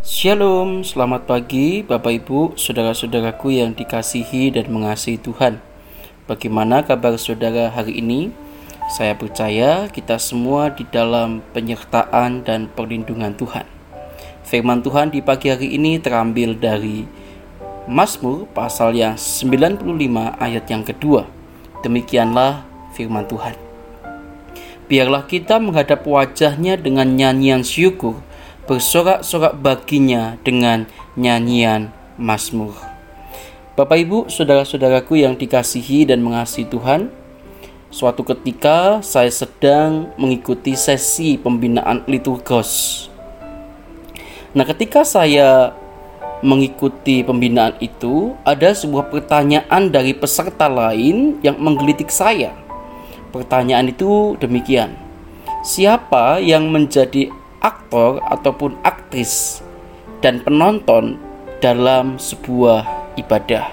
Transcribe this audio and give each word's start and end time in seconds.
Shalom, 0.00 0.80
selamat 0.80 1.28
pagi 1.28 1.84
Bapak 1.84 2.24
Ibu, 2.24 2.56
saudara-saudaraku 2.56 3.60
yang 3.60 3.76
dikasihi 3.76 4.48
dan 4.48 4.72
mengasihi 4.72 5.20
Tuhan. 5.20 5.60
Bagaimana 6.24 6.80
kabar 6.80 7.20
saudara 7.20 7.68
hari 7.68 8.00
ini? 8.00 8.32
Saya 8.96 9.12
percaya 9.12 9.92
kita 9.92 10.16
semua 10.16 10.72
di 10.72 10.88
dalam 10.88 11.44
penyertaan 11.52 12.40
dan 12.48 12.72
perlindungan 12.72 13.36
Tuhan. 13.36 13.68
Firman 14.40 14.80
Tuhan 14.80 15.12
di 15.12 15.20
pagi 15.20 15.52
hari 15.52 15.76
ini 15.76 16.00
terambil 16.00 16.56
dari 16.56 17.04
Mazmur 17.84 18.48
pasal 18.56 18.96
yang 18.96 19.20
95 19.20 19.84
ayat 20.40 20.64
yang 20.64 20.80
kedua. 20.80 21.28
Demikianlah 21.84 22.64
firman 22.96 23.28
Tuhan. 23.28 23.52
Biarlah 24.88 25.28
kita 25.28 25.60
menghadap 25.60 26.08
wajahnya 26.08 26.80
dengan 26.80 27.04
nyanyian 27.04 27.60
syukur 27.60 28.29
bersorak-sorak 28.70 29.58
baginya 29.58 30.38
dengan 30.46 30.86
nyanyian 31.18 31.90
Mazmur. 32.14 32.70
Bapak 33.74 33.98
Ibu, 33.98 34.18
saudara-saudaraku 34.30 35.26
yang 35.26 35.34
dikasihi 35.34 36.06
dan 36.06 36.22
mengasihi 36.22 36.70
Tuhan, 36.70 37.10
suatu 37.90 38.22
ketika 38.22 39.02
saya 39.02 39.26
sedang 39.34 40.14
mengikuti 40.14 40.78
sesi 40.78 41.34
pembinaan 41.34 42.06
liturgos. 42.06 43.10
Nah, 44.54 44.62
ketika 44.62 45.02
saya 45.02 45.74
mengikuti 46.38 47.26
pembinaan 47.26 47.74
itu, 47.82 48.38
ada 48.46 48.70
sebuah 48.70 49.10
pertanyaan 49.10 49.90
dari 49.90 50.14
peserta 50.14 50.70
lain 50.70 51.42
yang 51.42 51.58
menggelitik 51.58 52.06
saya. 52.06 52.54
Pertanyaan 53.34 53.90
itu 53.90 54.38
demikian: 54.38 54.94
Siapa 55.66 56.38
yang 56.38 56.70
menjadi 56.70 57.39
aktor 57.60 58.20
ataupun 58.24 58.76
aktris 58.82 59.60
dan 60.24 60.40
penonton 60.44 61.16
dalam 61.60 62.16
sebuah 62.16 62.84
ibadah. 63.20 63.68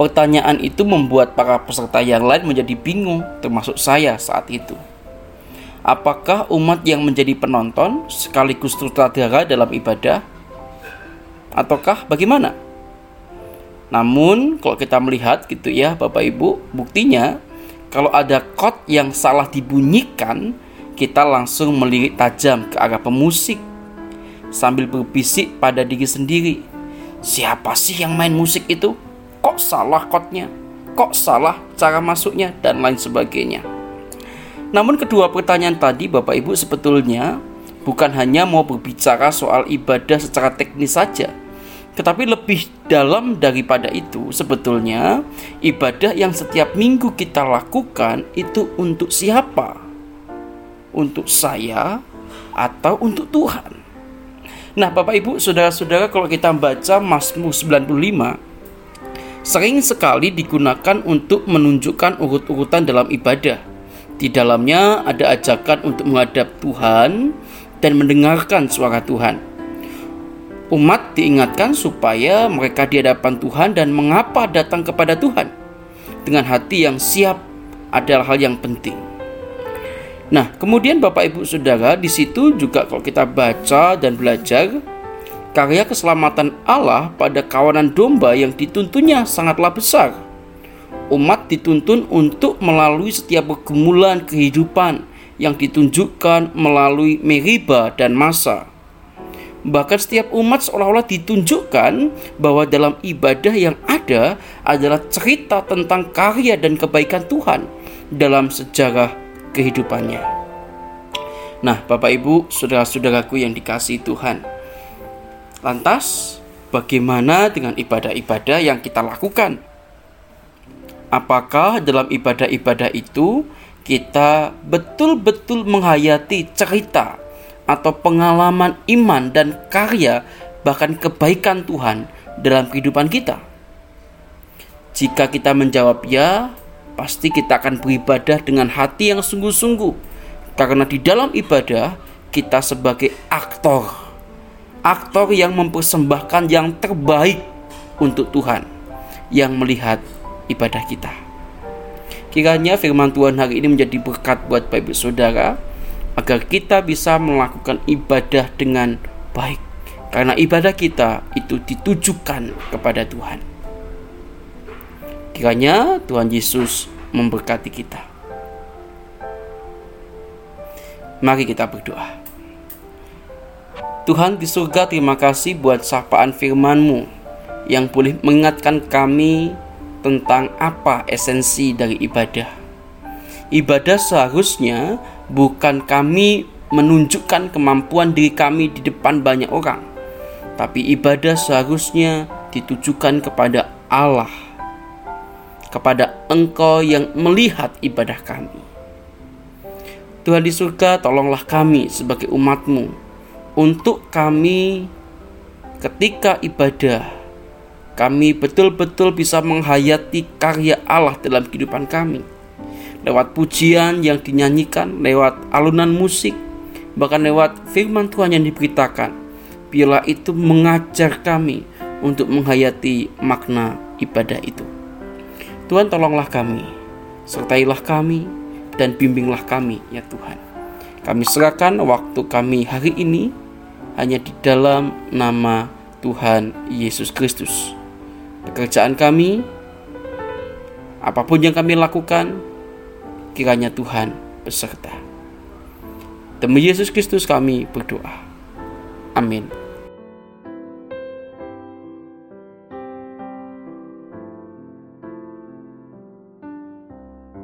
Pertanyaan 0.00 0.56
itu 0.64 0.80
membuat 0.80 1.36
para 1.36 1.60
peserta 1.60 2.00
yang 2.00 2.24
lain 2.24 2.48
menjadi 2.48 2.72
bingung, 2.72 3.20
termasuk 3.44 3.76
saya 3.76 4.16
saat 4.16 4.48
itu. 4.48 4.72
Apakah 5.84 6.48
umat 6.48 6.80
yang 6.88 7.04
menjadi 7.04 7.36
penonton 7.36 8.08
sekaligus 8.08 8.76
sutradara 8.76 9.44
dalam 9.44 9.68
ibadah? 9.68 10.24
Ataukah 11.52 12.08
bagaimana? 12.08 12.56
Namun, 13.92 14.56
kalau 14.56 14.80
kita 14.80 14.96
melihat 15.02 15.44
gitu 15.44 15.68
ya, 15.68 15.98
Bapak 15.98 16.24
Ibu, 16.24 16.72
buktinya 16.72 17.36
kalau 17.90 18.08
ada 18.14 18.40
chord 18.54 18.86
yang 18.86 19.10
salah 19.10 19.50
dibunyikan, 19.50 20.54
kita 21.00 21.24
langsung 21.24 21.80
melirik 21.80 22.20
tajam 22.20 22.68
ke 22.68 22.76
arah 22.76 23.00
pemusik 23.00 23.56
sambil 24.52 24.84
berbisik 24.84 25.56
pada 25.56 25.80
diri 25.80 26.04
sendiri. 26.04 26.54
Siapa 27.24 27.72
sih 27.72 27.96
yang 27.96 28.12
main 28.12 28.36
musik 28.36 28.68
itu? 28.68 28.92
Kok 29.40 29.56
salah 29.56 30.04
kotnya? 30.12 30.52
Kok 30.92 31.16
salah 31.16 31.56
cara 31.80 32.04
masuknya? 32.04 32.52
Dan 32.60 32.84
lain 32.84 33.00
sebagainya. 33.00 33.64
Namun 34.76 35.00
kedua 35.00 35.32
pertanyaan 35.32 35.80
tadi 35.80 36.04
Bapak 36.04 36.36
Ibu 36.36 36.52
sebetulnya 36.52 37.40
bukan 37.88 38.12
hanya 38.12 38.44
mau 38.44 38.60
berbicara 38.60 39.32
soal 39.32 39.64
ibadah 39.72 40.20
secara 40.20 40.52
teknis 40.52 41.00
saja. 41.00 41.32
Tetapi 41.96 42.28
lebih 42.28 42.68
dalam 42.92 43.40
daripada 43.40 43.88
itu 43.88 44.28
sebetulnya 44.36 45.24
ibadah 45.64 46.12
yang 46.12 46.36
setiap 46.36 46.76
minggu 46.76 47.16
kita 47.16 47.40
lakukan 47.40 48.28
itu 48.36 48.68
untuk 48.76 49.08
siapa? 49.08 49.89
Untuk 50.94 51.26
saya 51.26 52.02
atau 52.54 52.98
untuk 53.00 53.30
Tuhan. 53.30 53.80
Nah, 54.78 54.86
Bapak 54.86 55.18
Ibu, 55.18 55.42
saudara-saudara, 55.42 56.06
kalau 56.06 56.30
kita 56.30 56.54
baca 56.54 57.02
Mazmur 57.02 57.50
95, 57.50 58.38
sering 59.42 59.82
sekali 59.82 60.30
digunakan 60.30 61.02
untuk 61.02 61.50
menunjukkan 61.50 62.22
urut-urutan 62.22 62.86
dalam 62.86 63.10
ibadah. 63.10 63.58
Di 64.20 64.30
dalamnya 64.30 65.02
ada 65.02 65.34
ajakan 65.34 65.90
untuk 65.90 66.06
menghadap 66.06 66.54
Tuhan 66.62 67.34
dan 67.82 67.92
mendengarkan 67.98 68.70
suara 68.70 69.02
Tuhan. 69.02 69.42
Umat 70.70 71.18
diingatkan 71.18 71.74
supaya 71.74 72.46
mereka 72.46 72.86
di 72.86 73.02
hadapan 73.02 73.42
Tuhan 73.42 73.74
dan 73.74 73.90
mengapa 73.90 74.46
datang 74.46 74.86
kepada 74.86 75.18
Tuhan 75.18 75.50
dengan 76.22 76.46
hati 76.46 76.86
yang 76.86 77.02
siap 77.02 77.42
adalah 77.90 78.22
hal 78.22 78.38
yang 78.38 78.54
penting. 78.54 79.09
Nah, 80.30 80.54
kemudian 80.62 81.02
Bapak 81.02 81.26
Ibu 81.26 81.42
Saudara, 81.42 81.98
di 81.98 82.06
situ 82.06 82.54
juga 82.54 82.86
kalau 82.86 83.02
kita 83.02 83.26
baca 83.26 83.98
dan 83.98 84.14
belajar 84.14 84.78
karya 85.50 85.82
keselamatan 85.82 86.54
Allah 86.62 87.10
pada 87.18 87.42
kawanan 87.42 87.90
domba 87.90 88.38
yang 88.38 88.54
dituntunnya 88.54 89.26
sangatlah 89.26 89.74
besar. 89.74 90.14
Umat 91.10 91.50
dituntun 91.50 92.06
untuk 92.06 92.62
melalui 92.62 93.10
setiap 93.10 93.50
pergumulan 93.50 94.22
kehidupan 94.22 95.02
yang 95.42 95.58
ditunjukkan 95.58 96.54
melalui 96.54 97.18
meriba 97.18 97.90
dan 97.98 98.14
masa. 98.14 98.70
Bahkan 99.66 99.98
setiap 99.98 100.30
umat 100.30 100.62
seolah-olah 100.62 101.10
ditunjukkan 101.10 101.92
bahwa 102.38 102.62
dalam 102.70 102.94
ibadah 103.02 103.50
yang 103.50 103.74
ada 103.90 104.38
adalah 104.62 105.02
cerita 105.10 105.66
tentang 105.66 106.14
karya 106.14 106.54
dan 106.54 106.78
kebaikan 106.78 107.26
Tuhan 107.26 107.66
dalam 108.14 108.48
sejarah 108.48 109.29
kehidupannya. 109.52 110.22
Nah, 111.60 111.84
Bapak 111.84 112.08
Ibu, 112.08 112.48
saudara-saudaraku 112.48 113.44
yang 113.44 113.52
dikasih 113.52 114.00
Tuhan. 114.00 114.40
Lantas, 115.60 116.38
bagaimana 116.72 117.52
dengan 117.52 117.76
ibadah-ibadah 117.76 118.58
yang 118.64 118.80
kita 118.80 119.04
lakukan? 119.04 119.60
Apakah 121.12 121.84
dalam 121.84 122.08
ibadah-ibadah 122.08 122.88
itu 122.96 123.44
kita 123.84 124.56
betul-betul 124.64 125.66
menghayati 125.68 126.48
cerita 126.56 127.20
atau 127.68 127.92
pengalaman 127.92 128.78
iman 128.88 129.28
dan 129.28 129.58
karya 129.68 130.24
bahkan 130.64 130.96
kebaikan 130.96 131.66
Tuhan 131.68 132.08
dalam 132.40 132.72
kehidupan 132.72 133.12
kita? 133.12 133.36
Jika 134.96 135.28
kita 135.28 135.52
menjawab 135.52 136.08
ya, 136.08 136.56
pasti 136.94 137.30
kita 137.30 137.58
akan 137.58 137.82
beribadah 137.82 138.40
dengan 138.42 138.70
hati 138.70 139.14
yang 139.14 139.22
sungguh-sungguh. 139.22 139.94
Karena 140.54 140.84
di 140.84 140.98
dalam 141.00 141.32
ibadah 141.32 141.96
kita 142.30 142.62
sebagai 142.62 143.10
aktor, 143.32 143.90
aktor 144.84 145.32
yang 145.34 145.56
mempersembahkan 145.56 146.46
yang 146.50 146.76
terbaik 146.78 147.40
untuk 147.98 148.30
Tuhan 148.30 148.64
yang 149.30 149.54
melihat 149.56 150.02
ibadah 150.50 150.82
kita. 150.86 151.12
Kiranya 152.30 152.78
firman 152.78 153.10
Tuhan 153.10 153.38
hari 153.42 153.58
ini 153.58 153.74
menjadi 153.74 153.98
berkat 153.98 154.46
buat 154.46 154.70
Bapak 154.70 154.94
Saudara 154.94 155.58
agar 156.14 156.46
kita 156.46 156.82
bisa 156.82 157.18
melakukan 157.18 157.82
ibadah 157.90 158.46
dengan 158.54 158.98
baik 159.34 159.58
karena 160.10 160.34
ibadah 160.34 160.74
kita 160.74 161.22
itu 161.38 161.62
ditujukan 161.62 162.50
kepada 162.74 163.06
Tuhan. 163.06 163.38
Kiranya 165.40 165.96
Tuhan 166.04 166.28
Yesus 166.28 166.84
memberkati 167.16 167.72
kita. 167.72 167.96
Mari 171.24 171.48
kita 171.48 171.64
berdoa. 171.64 172.20
Tuhan 174.04 174.36
di 174.36 174.44
surga 174.44 174.92
terima 174.92 175.16
kasih 175.16 175.56
buat 175.56 175.80
sapaan 175.80 176.36
firman-Mu 176.36 177.08
yang 177.72 177.88
boleh 177.88 178.20
mengingatkan 178.20 178.84
kami 178.84 179.56
tentang 180.04 180.52
apa 180.60 181.08
esensi 181.08 181.72
dari 181.72 181.96
ibadah. 182.04 182.52
Ibadah 183.48 183.96
seharusnya 183.96 185.00
bukan 185.32 185.88
kami 185.88 186.44
menunjukkan 186.68 187.48
kemampuan 187.48 188.12
diri 188.12 188.36
kami 188.36 188.68
di 188.76 188.84
depan 188.84 189.24
banyak 189.24 189.48
orang, 189.48 189.80
tapi 190.60 190.84
ibadah 190.92 191.32
seharusnya 191.32 192.28
ditujukan 192.52 193.24
kepada 193.24 193.72
Allah 193.88 194.49
kepada 195.70 196.26
Engkau 196.26 196.82
yang 196.82 197.14
melihat 197.14 197.74
ibadah 197.80 198.18
kami. 198.22 198.60
Tuhan 200.26 200.44
di 200.44 200.52
surga, 200.52 201.00
tolonglah 201.00 201.46
kami 201.48 201.88
sebagai 201.88 202.28
umatmu 202.28 202.92
untuk 203.56 204.12
kami 204.12 204.86
ketika 205.80 206.36
ibadah 206.44 207.08
kami 207.96 208.36
betul-betul 208.36 209.16
bisa 209.16 209.40
menghayati 209.40 210.28
karya 210.36 210.76
Allah 210.84 211.16
dalam 211.18 211.48
kehidupan 211.48 211.88
kami 211.88 212.20
lewat 213.04 213.32
pujian 213.32 214.04
yang 214.04 214.20
dinyanyikan, 214.20 215.00
lewat 215.00 215.36
alunan 215.52 215.88
musik, 215.88 216.36
bahkan 216.96 217.24
lewat 217.24 217.56
firman 217.72 218.12
Tuhan 218.12 218.36
yang 218.36 218.44
diberitakan. 218.44 219.32
Biarlah 219.70 220.02
itu 220.04 220.34
mengajar 220.34 221.22
kami 221.22 221.62
untuk 222.02 222.26
menghayati 222.26 223.08
makna 223.22 223.78
ibadah 224.02 224.40
itu. 224.42 224.79
Tuhan 225.70 225.86
tolonglah 225.86 226.26
kami, 226.26 226.66
sertailah 227.30 227.78
kami, 227.86 228.26
dan 228.74 228.98
bimbinglah 228.98 229.46
kami 229.46 229.78
ya 229.94 230.02
Tuhan. 230.02 230.34
Kami 231.06 231.22
serahkan 231.22 231.78
waktu 231.78 232.26
kami 232.26 232.66
hari 232.66 232.90
ini 232.98 233.30
hanya 233.94 234.18
di 234.18 234.34
dalam 234.42 234.90
nama 235.14 235.70
Tuhan 236.02 236.66
Yesus 236.74 237.14
Kristus. 237.14 237.70
Pekerjaan 238.50 238.98
kami, 238.98 239.46
apa 240.98 241.22
pun 241.22 241.38
yang 241.38 241.54
kami 241.54 241.78
lakukan, 241.78 242.34
kiranya 243.38 243.70
Tuhan 243.70 244.10
beserta. 244.42 244.90
Demi 246.42 246.66
Yesus 246.66 246.90
Kristus 246.90 247.30
kami 247.30 247.70
berdoa. 247.70 248.26
Amin. 249.14 249.59